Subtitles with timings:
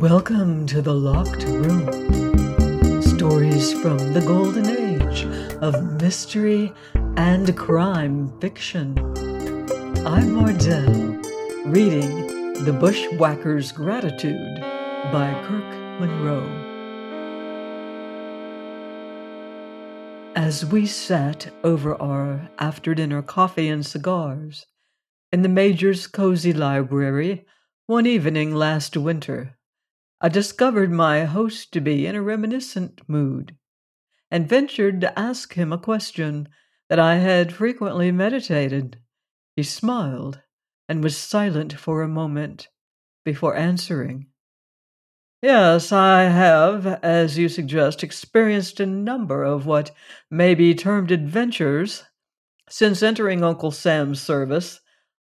[0.00, 3.02] Welcome to the Locked Room.
[3.02, 5.24] Stories from the golden age
[5.60, 6.72] of mystery
[7.16, 8.96] and crime fiction.
[10.06, 11.20] I'm Mardell,
[11.66, 12.28] reading
[12.64, 14.60] The Bushwhacker's Gratitude
[15.10, 16.46] by Kirke Munroe.
[20.36, 24.64] As we sat over our after dinner coffee and cigars
[25.32, 27.44] in the Major's cozy library
[27.88, 29.57] one evening last winter,
[30.20, 33.56] I discovered my host to be in a reminiscent mood,
[34.30, 36.48] and ventured to ask him a question
[36.88, 38.98] that I had frequently meditated.
[39.54, 40.40] He smiled
[40.88, 42.68] and was silent for a moment
[43.24, 44.26] before answering.
[45.40, 49.92] Yes, I have, as you suggest, experienced a number of what
[50.30, 52.02] may be termed adventures
[52.68, 54.80] since entering Uncle Sam's service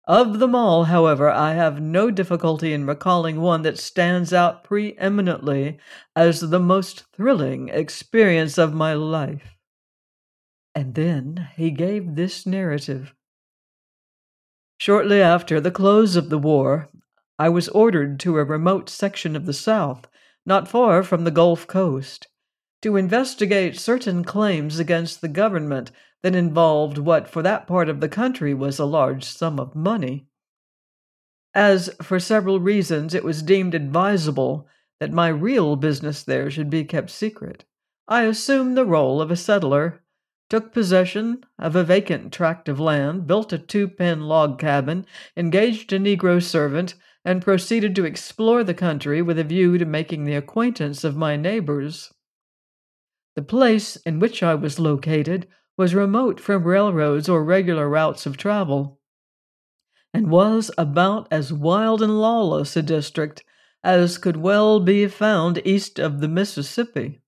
[0.07, 5.79] of them all, however, I have no difficulty in recalling one that stands out preeminently
[6.15, 9.55] as the most thrilling experience of my life.
[10.75, 13.13] And then he gave this narrative.
[14.77, 16.89] Shortly after the close of the war,
[17.39, 20.07] I was ordered to a remote section of the South,
[20.45, 22.27] not far from the Gulf Coast,
[22.85, 25.89] to investigate certain claims against the government
[26.21, 30.27] that involved what for that part of the country was a large sum of money.
[31.55, 34.67] As for several reasons it was deemed advisable
[34.99, 37.65] that my real business there should be kept secret,
[38.07, 40.03] I assumed the role of a settler,
[40.47, 45.91] took possession of a vacant tract of land, built a two pen log cabin, engaged
[45.91, 50.35] a Negro servant, and proceeded to explore the country with a view to making the
[50.35, 52.11] acquaintance of my neighbors.
[53.35, 55.47] The place in which I was located
[55.77, 58.99] was remote from railroads or regular routes of travel,
[60.13, 63.43] and was about as wild and lawless a district
[63.83, 67.21] as could well be found east of the Mississippi.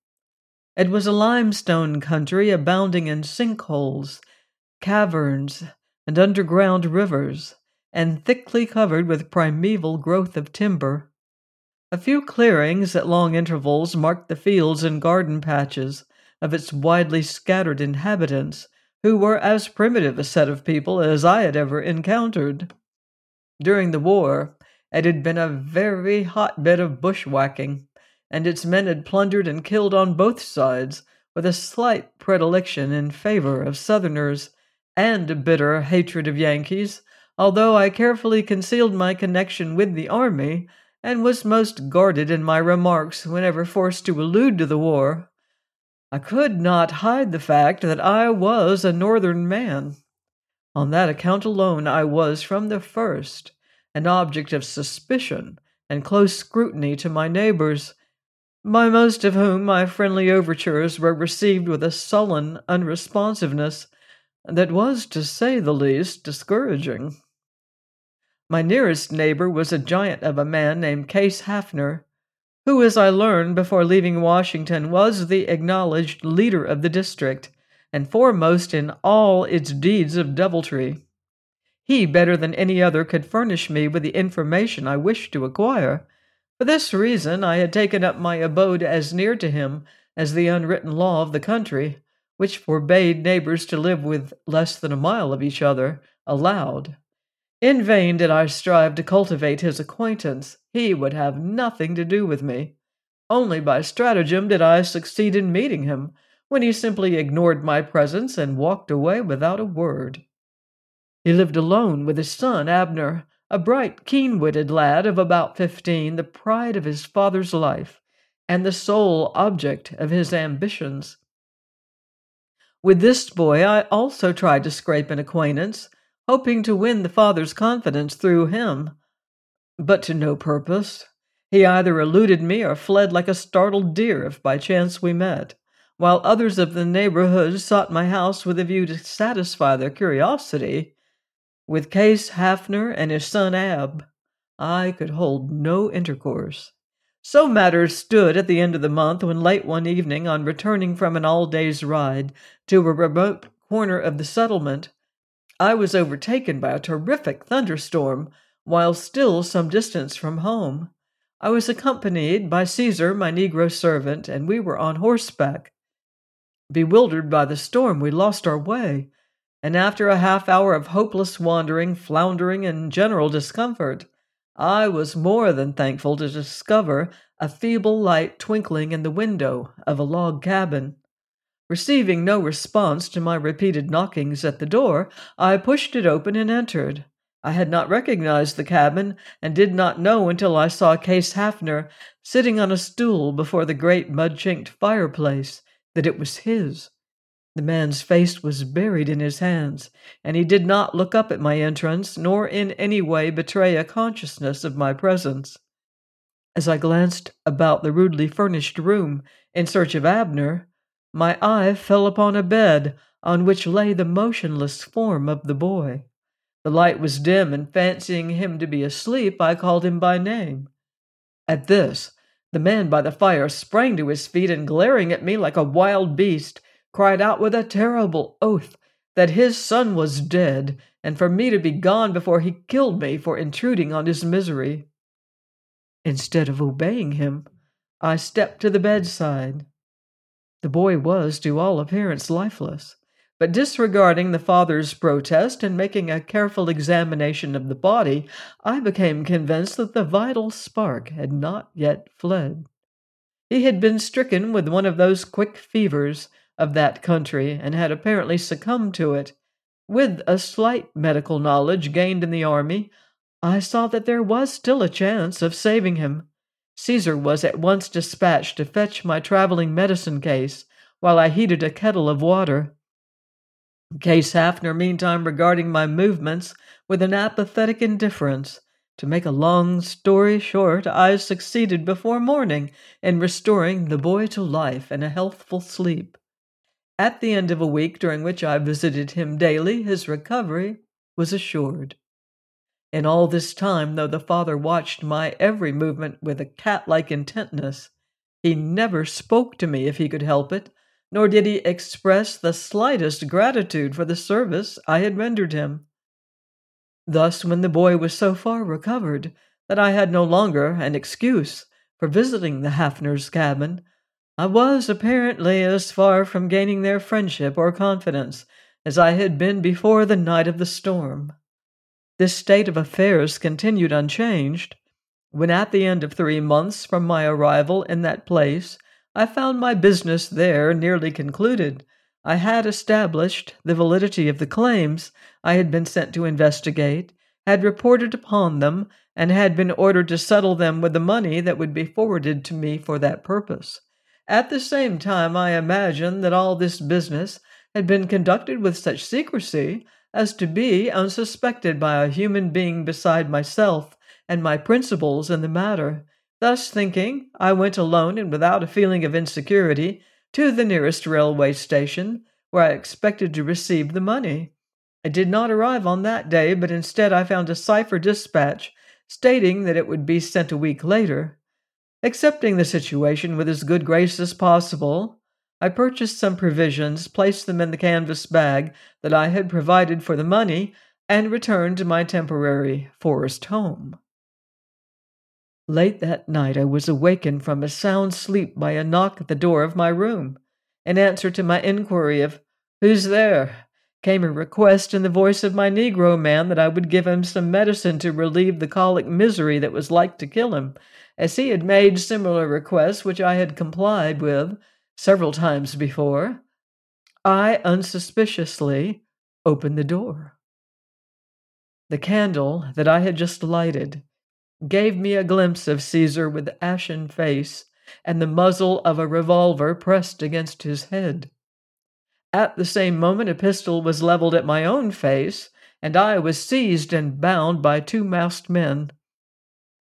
[0.78, 4.22] It was a limestone country abounding in sinkholes,
[4.80, 5.64] caverns,
[6.08, 7.56] and underground rivers,
[7.92, 11.12] and thickly covered with primeval growth of timber.
[11.90, 16.04] A few clearings at long intervals marked the fields and garden patches,
[16.42, 18.68] of its widely scattered inhabitants,
[19.04, 22.74] who were as primitive a set of people as I had ever encountered.
[23.62, 24.58] During the war,
[24.92, 27.88] it had been a very hotbed of bushwhacking,
[28.30, 31.04] and its men had plundered and killed on both sides,
[31.34, 34.50] with a slight predilection in favor of Southerners
[34.98, 37.02] and a bitter hatred of Yankees,
[37.38, 40.68] although I carefully concealed my connection with the army
[41.08, 45.32] and was most guarded in my remarks whenever forced to allude to the war.
[46.12, 49.96] I could not hide the fact that I was a Northern man.
[50.76, 53.54] On that account alone, I was from the first
[53.96, 55.60] an object of suspicion
[55.90, 57.94] and close scrutiny to my neighbors,
[58.66, 63.88] by most of whom my friendly overtures were received with a sullen unresponsiveness
[64.44, 67.16] that was, to say the least, discouraging.
[68.50, 72.06] My nearest neighbor was a giant of a man named Case Hafner,
[72.66, 77.52] who, as I learned before leaving Washington, was the acknowledged leader of the district
[77.92, 81.02] and foremost in all its deeds of deviltry.
[81.84, 86.08] He, better than any other, could furnish me with the information I wished to acquire.
[86.58, 89.84] For this reason, I had taken up my abode as near to him
[90.16, 92.00] as the unwritten law of the country,
[92.38, 96.96] which forbade neighbors to live with less than a mile of each other, allowed.
[97.60, 100.58] In vain did I strive to cultivate his acquaintance.
[100.74, 102.76] He would have nothing to do with me.
[103.30, 106.12] Only by stratagem did I succeed in meeting him,
[106.50, 110.24] when he simply ignored my presence and walked away without a word.
[111.24, 116.16] He lived alone with his son Abner, a bright, keen witted lad of about fifteen,
[116.16, 118.02] the pride of his father's life,
[118.48, 121.18] and the sole object of his ambitions.
[122.84, 125.90] With this boy I also tried to scrape an acquaintance,
[126.28, 128.92] hoping to win the father's confidence through him.
[129.78, 131.06] But to no purpose.
[131.50, 135.56] He either eluded me or fled like a startled deer if by chance we met,
[135.96, 140.96] while others of the neighborhood sought my house with a view to satisfy their curiosity.
[141.66, 144.06] With Case Hafner and his son Ab,
[144.60, 146.74] I could hold no intercourse.
[147.22, 150.96] So matters stood at the end of the month when late one evening, on returning
[150.96, 152.34] from an all day's ride
[152.68, 154.90] to a remote corner of the settlement,
[155.60, 158.30] I was overtaken by a terrific thunderstorm
[158.64, 160.92] while still some distance from home.
[161.42, 165.72] I was accompanied by Caesar, my Negro servant, and we were on horseback.
[166.72, 169.10] Bewildered by the storm, we lost our way,
[169.64, 174.06] and after a half hour of hopeless wandering, floundering, and general discomfort,
[174.56, 177.10] I was more than thankful to discover
[177.40, 180.98] a feeble light twinkling in the window of a log cabin.
[181.70, 186.50] Receiving no response to my repeated knockings at the door, I pushed it open and
[186.50, 187.06] entered.
[187.44, 191.90] I had not recognized the cabin and did not know until I saw Case Hafner
[192.24, 195.62] sitting on a stool before the great mud chinked fireplace
[195.94, 196.90] that it was his.
[197.56, 199.90] The man's face was buried in his hands,
[200.24, 203.84] and he did not look up at my entrance, nor in any way betray a
[203.84, 205.58] consciousness of my presence.
[206.56, 209.24] As I glanced about the rudely furnished room
[209.54, 210.68] in search of Abner,
[211.14, 216.04] my eye fell upon a bed on which lay the motionless form of the boy.
[216.64, 220.70] The light was dim, and fancying him to be asleep, I called him by name.
[221.48, 222.12] At this,
[222.52, 225.64] the man by the fire sprang to his feet and, glaring at me like a
[225.64, 226.62] wild beast,
[226.92, 228.78] cried out with a terrible oath
[229.16, 233.18] that his son was dead, and for me to be gone before he killed me
[233.18, 234.88] for intruding on his misery.
[236.04, 237.46] Instead of obeying him,
[238.00, 239.66] I stepped to the bedside.
[240.62, 242.96] The boy was, to all appearance, lifeless,
[243.40, 248.28] but disregarding the father's protest and making a careful examination of the body,
[248.64, 252.66] I became convinced that the vital spark had not yet fled.
[253.50, 257.92] He had been stricken with one of those quick fevers of that country and had
[257.92, 259.34] apparently succumbed to it.
[259.88, 262.92] With a slight medical knowledge gained in the army,
[263.42, 266.28] I saw that there was still a chance of saving him.
[266.80, 270.66] Caesar was at once dispatched to fetch my traveling medicine case
[271.00, 272.76] while I heated a kettle of water.
[274.00, 276.54] Case Hafner, meantime, regarding my movements
[276.88, 278.60] with an apathetic indifference.
[278.98, 282.72] To make a long story short, I succeeded before morning
[283.02, 286.18] in restoring the boy to life and a healthful sleep.
[287.00, 290.78] At the end of a week during which I visited him daily, his recovery
[291.16, 291.96] was assured.
[292.94, 297.12] In all this time, though the father watched my every movement with a cat like
[297.12, 297.90] intentness,
[298.42, 300.70] he never spoke to me if he could help it,
[301.12, 305.86] nor did he express the slightest gratitude for the service I had rendered him.
[307.06, 309.34] Thus, when the boy was so far recovered
[309.68, 311.66] that I had no longer an excuse
[311.98, 313.82] for visiting the Hafner's cabin,
[314.38, 318.46] I was apparently as far from gaining their friendship or confidence
[318.86, 321.34] as I had been before the night of the storm.
[322.18, 324.76] This state of affairs continued unchanged
[325.30, 328.78] when, at the end of three months from my arrival in that place,
[329.14, 331.86] I found my business there nearly concluded.
[332.26, 335.12] I had established the validity of the claims
[335.44, 337.14] I had been sent to investigate,
[337.46, 341.58] had reported upon them, and had been ordered to settle them with the money that
[341.58, 343.82] would be forwarded to me for that purpose.
[344.28, 347.40] At the same time, I imagine that all this business
[347.76, 353.30] had been conducted with such secrecy as to be unsuspected by a human being beside
[353.30, 356.06] myself and my principals in the matter.
[356.40, 360.02] Thus thinking, I went alone and without a feeling of insecurity
[360.34, 364.54] to the nearest railway station, where I expected to receive the money.
[365.04, 368.74] I did not arrive on that day, but instead I found a cipher dispatch
[369.08, 371.40] stating that it would be sent a week later.
[372.04, 375.17] Accepting the situation with as good grace as possible,
[375.60, 380.16] I purchased some provisions, placed them in the canvas bag that I had provided for
[380.16, 380.74] the money,
[381.10, 383.98] and returned to my temporary forest home.
[385.68, 389.36] Late that night, I was awakened from a sound sleep by a knock at the
[389.36, 390.38] door of my room.
[390.86, 392.40] In answer to my inquiry of,
[392.80, 393.66] Who's there?
[394.04, 397.24] came a request in the voice of my Negro man that I would give him
[397.24, 400.76] some medicine to relieve the colic misery that was like to kill him,
[401.18, 404.58] as he had made similar requests which I had complied with
[404.98, 406.42] several times before,
[407.24, 409.04] I unsuspiciously
[409.46, 410.34] opened the door.
[411.90, 414.04] The candle that I had just lighted
[414.68, 417.66] gave me a glimpse of Caesar with ashen face
[418.04, 421.30] and the muzzle of a revolver pressed against his head.
[422.34, 425.50] At the same moment, a pistol was leveled at my own face,
[425.82, 428.92] and I was seized and bound by two masked men.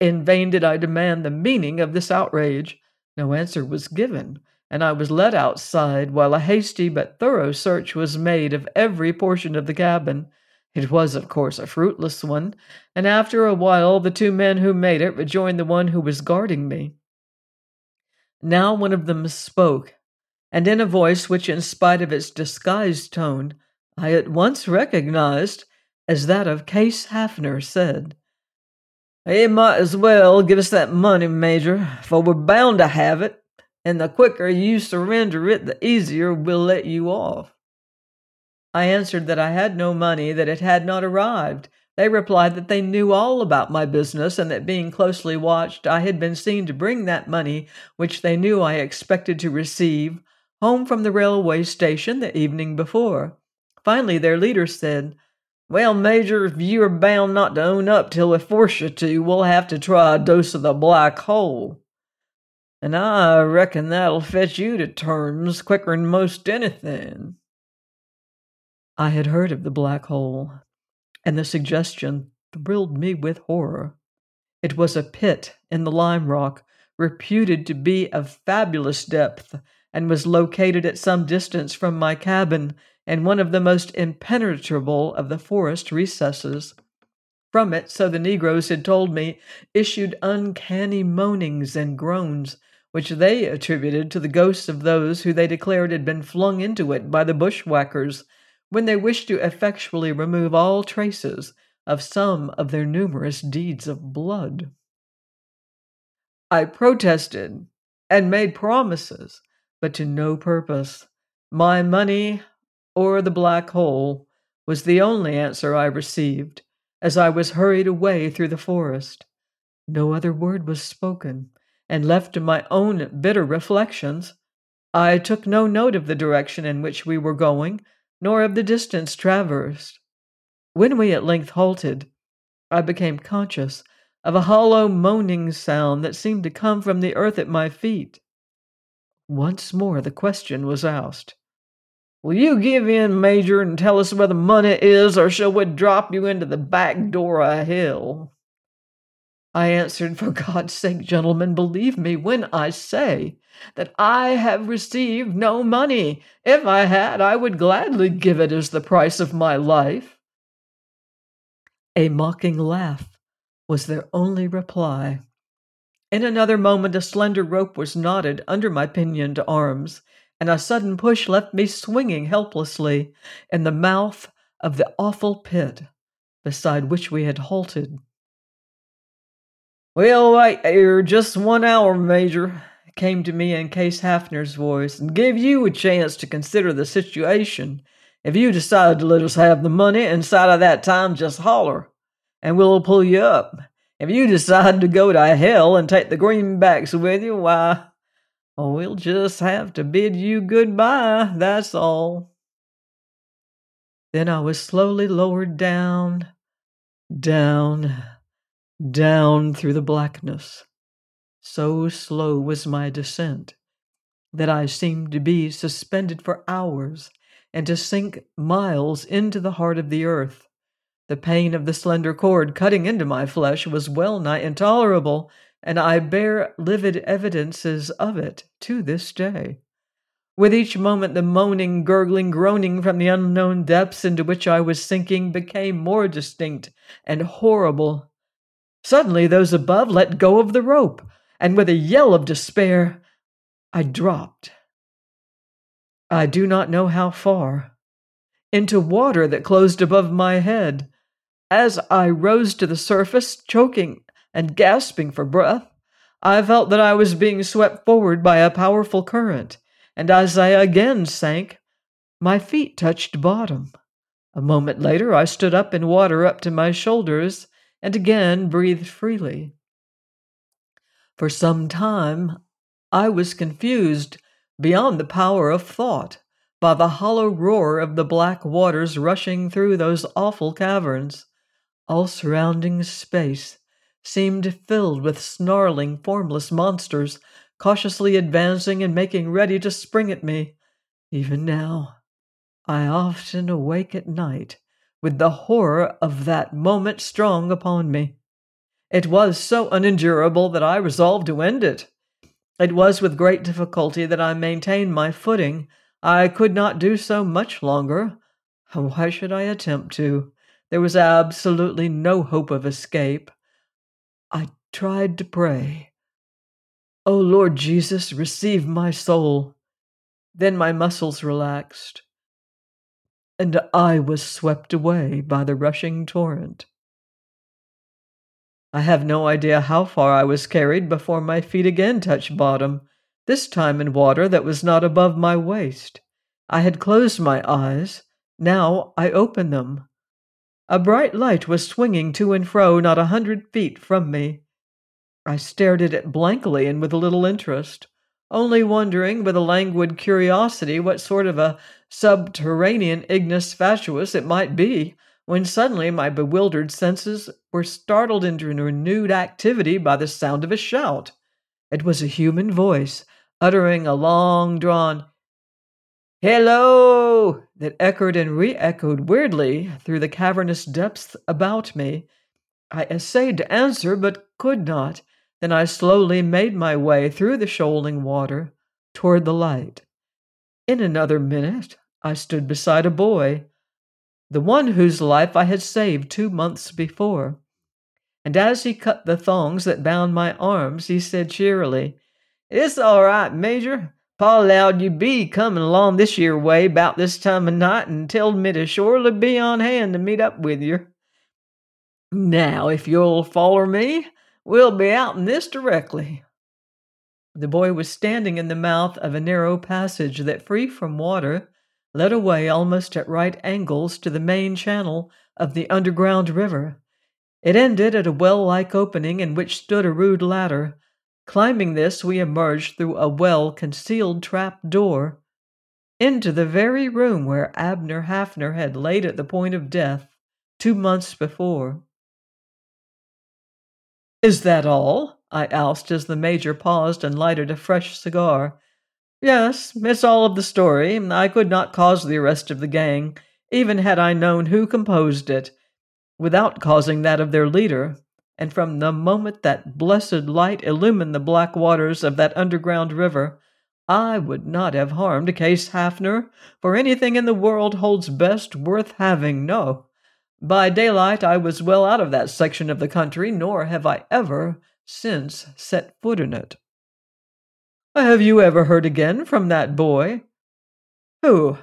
[0.00, 2.78] In vain did I demand the meaning of this outrage.
[3.16, 4.40] No answer was given,
[4.74, 9.12] and I was led outside while a hasty but thorough search was made of every
[9.12, 10.26] portion of the cabin.
[10.74, 12.56] It was, of course, a fruitless one,
[12.96, 16.22] and after a while the two men who made it rejoined the one who was
[16.22, 16.96] guarding me.
[18.42, 19.94] Now one of them spoke,
[20.50, 23.54] and in a voice which, in spite of its disguised tone,
[23.96, 25.66] I at once recognized
[26.08, 28.16] as that of Case Hafner, said,
[29.24, 33.40] "You might as well give us that money, Major, for we're bound to have it,
[33.84, 37.54] and the quicker you surrender it, the easier we'll let you off."
[38.72, 42.66] I answered that I had no money, that it had not arrived, They replied that
[42.66, 46.66] they knew all about my business and that being closely watched, I had been seen
[46.66, 50.18] to bring that money, which they knew I expected to receive,
[50.60, 53.36] home from the railway station the evening before.
[53.84, 55.14] Finally, their leader said,
[55.68, 59.18] Well, Major, if you are bound not to own up till we force you to,
[59.20, 61.83] we'll have to try a dose of the black hole.
[62.84, 67.36] And I reckon that'll fetch you to terms quicker'n most anything.
[68.98, 70.52] I had heard of the black hole,
[71.24, 73.96] and the suggestion thrilled me with horror.
[74.62, 76.62] It was a pit in the lime rock,
[76.98, 79.58] reputed to be of fabulous depth,
[79.94, 82.74] and was located at some distance from my cabin
[83.06, 86.74] in one of the most impenetrable of the forest recesses.
[87.50, 89.40] From it, so the negroes had told me,
[89.72, 92.58] issued uncanny moanings and groans,
[92.94, 96.92] which they attributed to the ghosts of those who they declared had been flung into
[96.92, 98.22] it by the bushwhackers
[98.70, 101.54] when they wished to effectually remove all traces
[101.88, 104.70] of some of their numerous deeds of blood.
[106.52, 107.66] I protested
[108.08, 109.42] and made promises,
[109.80, 111.08] but to no purpose.
[111.50, 112.42] My money
[112.94, 114.28] or the black hole
[114.68, 116.62] was the only answer I received
[117.02, 119.26] as I was hurried away through the forest.
[119.88, 121.50] No other word was spoken,
[121.88, 124.34] and left to my own bitter reflections,
[124.92, 127.80] I took no note of the direction in which we were going
[128.20, 130.00] nor of the distance traversed.
[130.72, 132.10] When we at length halted,
[132.70, 133.84] I became conscious
[134.24, 138.20] of a hollow moaning sound that seemed to come from the earth at my feet.
[139.28, 141.34] Once more the question was asked.
[142.22, 145.66] Will you give in, Major, and tell us where the money is, or shall we
[145.66, 148.33] drop you into the back door of hell?
[149.54, 153.38] I answered, For God's sake, gentlemen, believe me when I say
[153.76, 156.22] that I have received no money.
[156.44, 160.18] If I had, I would gladly give it as the price of my life.
[161.94, 163.16] A mocking laugh
[163.68, 165.20] was their only reply.
[166.10, 170.02] In another moment, a slender rope was knotted under my pinioned arms,
[170.40, 173.12] and a sudden push left me swinging helplessly
[173.52, 174.30] in the mouth
[174.60, 175.82] of the awful pit
[176.44, 177.98] beside which we had halted.
[179.96, 182.62] We'll wait here just one hour, Major,
[182.96, 186.84] came to me in Case Hafner's voice, and give you a chance to consider the
[186.84, 187.80] situation.
[188.24, 191.90] If you decide to let us have the money inside of that time, just holler,
[192.42, 193.56] and we'll pull you up.
[194.00, 197.84] If you decide to go to hell and take the greenbacks with you, why,
[198.56, 202.34] we'll just have to bid you goodbye, that's all.
[204.12, 206.26] Then I was slowly lowered down,
[207.16, 208.02] down,
[208.90, 210.64] down through the blackness.
[211.40, 213.54] So slow was my descent
[214.32, 217.10] that I seemed to be suspended for hours
[217.52, 220.48] and to sink miles into the heart of the earth.
[221.08, 225.30] The pain of the slender cord cutting into my flesh was well nigh intolerable,
[225.62, 229.60] and I bear livid evidences of it to this day.
[230.36, 234.84] With each moment, the moaning, gurgling, groaning from the unknown depths into which I was
[234.84, 236.72] sinking became more distinct
[237.04, 238.10] and horrible.
[238.84, 241.00] Suddenly, those above let go of the rope,
[241.40, 243.02] and with a yell of despair,
[243.72, 244.52] I dropped.
[246.10, 247.72] I do not know how far.
[248.52, 250.90] Into water that closed above my head.
[251.50, 255.66] As I rose to the surface, choking and gasping for breath,
[256.22, 259.56] I felt that I was being swept forward by a powerful current,
[259.96, 261.58] and as I again sank,
[262.20, 263.72] my feet touched bottom.
[264.34, 267.46] A moment later, I stood up in water up to my shoulders
[267.84, 269.52] and again breathed freely.
[271.18, 272.38] For some time,
[272.90, 274.16] I was confused
[274.58, 276.16] beyond the power of thought
[276.62, 281.26] by the hollow roar of the black waters rushing through those awful caverns.
[281.86, 283.58] All surrounding space
[284.02, 287.20] seemed filled with snarling, formless monsters,
[287.58, 290.56] cautiously advancing and making ready to spring at me.
[291.10, 291.96] Even now,
[292.66, 294.58] I often awake at night
[295.04, 298.16] with the horror of that moment strong upon me.
[298.90, 301.90] It was so unendurable that I resolved to end it.
[302.58, 305.68] It was with great difficulty that I maintained my footing.
[306.02, 308.16] I could not do so much longer.
[308.72, 310.32] Why should I attempt to?
[310.70, 313.30] There was absolutely no hope of escape.
[314.32, 315.92] I tried to pray.
[317.04, 319.54] O oh Lord Jesus, receive my soul.
[320.34, 322.03] Then my muscles relaxed
[323.38, 326.66] and I was swept away by the rushing torrent.
[328.72, 332.82] I have no idea how far I was carried before my feet again touched bottom,
[333.26, 336.00] this time in water that was not above my waist.
[336.48, 338.02] I had closed my eyes.
[338.38, 339.88] Now I opened them.
[340.68, 344.42] A bright light was swinging to and fro not a hundred feet from me.
[345.26, 347.86] I stared at it blankly and with a little interest,
[348.30, 351.58] only wondering with a languid curiosity what sort of a
[351.96, 354.96] subterranean ignis fatuus it might be,
[355.26, 360.56] when suddenly my bewildered senses were startled into renewed activity by the sound of a
[360.56, 361.12] shout.
[361.70, 363.04] It was a human voice,
[363.40, 365.04] uttering a long drawn
[366.20, 367.42] Hello!
[367.54, 372.08] that echoed and re echoed weirdly through the cavernous depths about me.
[372.70, 375.02] I essayed to answer, but could not.
[375.42, 378.54] Then I slowly made my way through the shoaling water
[378.94, 379.82] toward the light.
[380.66, 383.46] In another minute, I stood beside a boy,
[384.30, 387.40] the one whose life I had saved two months before.
[388.26, 391.96] And as he cut the thongs that bound my arms, he said cheerily,
[392.50, 393.94] It's all right, Major.
[394.18, 398.08] Pa allowed you be comin' along this yer way about this time of night and
[398.08, 400.92] telled me to shorely be on hand to meet up with yer.
[402.12, 404.06] Now, if you'll foller me,
[404.44, 406.22] we'll be out in this directly.
[407.34, 411.48] The boy was standing in the mouth of a narrow passage that, free from water,
[411.94, 416.82] led away almost at right angles to the main channel of the underground river.
[417.42, 420.78] It ended at a well like opening in which stood a rude ladder,
[421.26, 425.20] Climbing this, we emerged through a well concealed trap door
[425.98, 430.06] into the very room where Abner Hafner had laid at the point of death
[430.58, 431.82] two months before.
[434.20, 435.22] Is that all?
[435.30, 438.60] I asked as the Major paused and lighted a fresh cigar.
[439.24, 441.00] Yes, miss all of the story.
[441.10, 443.16] I could not cause the arrest of the gang,
[443.50, 445.50] even had I known who composed it,
[446.18, 447.96] without causing that of their leader
[448.36, 453.40] and from the moment that blessed light illumined the black waters of that underground river,
[453.88, 456.28] I would not have harmed Case Hafner
[456.60, 459.86] for anything in the world holds best worth having, no.
[460.42, 464.04] By daylight I was well out of that section of the country, nor have I
[464.10, 466.56] ever since set foot in it.
[467.96, 470.22] Have you ever heard again from that boy?
[471.22, 471.58] Who?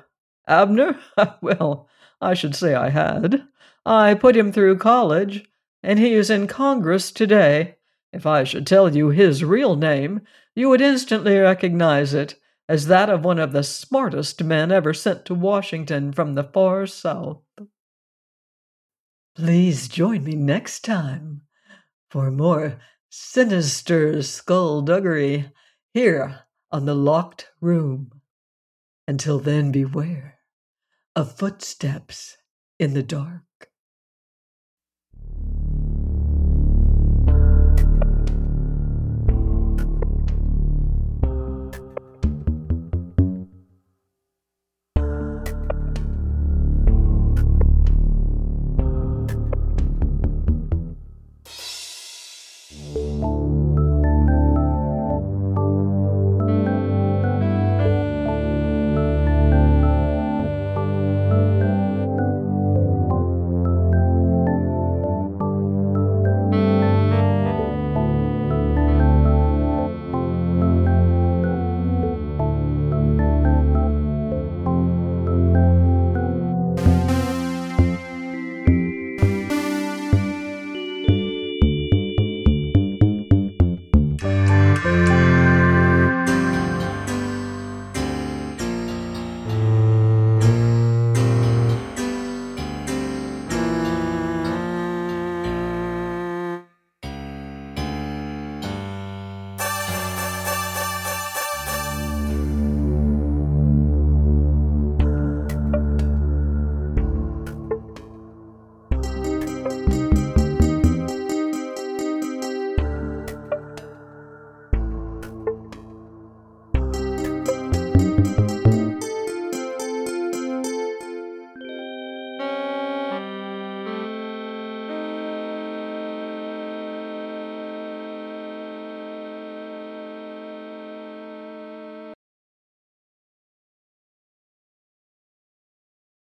[0.48, 0.98] Abner?
[1.42, 1.90] well,
[2.22, 3.48] I should say I had.
[3.86, 5.44] I put him through college,
[5.84, 7.76] and he is in Congress today.
[8.14, 10.22] If I should tell you his real name,
[10.56, 12.40] you would instantly recognize it
[12.70, 16.88] as that of one of the smartest men ever sent to Washington from the far
[16.88, 17.42] South.
[19.36, 21.42] Please join me next time
[22.10, 25.52] for more sinister skullduggery
[25.94, 28.22] here on the locked room.
[29.08, 30.40] Until then, beware
[31.16, 32.38] of footsteps
[32.80, 33.44] in the dark.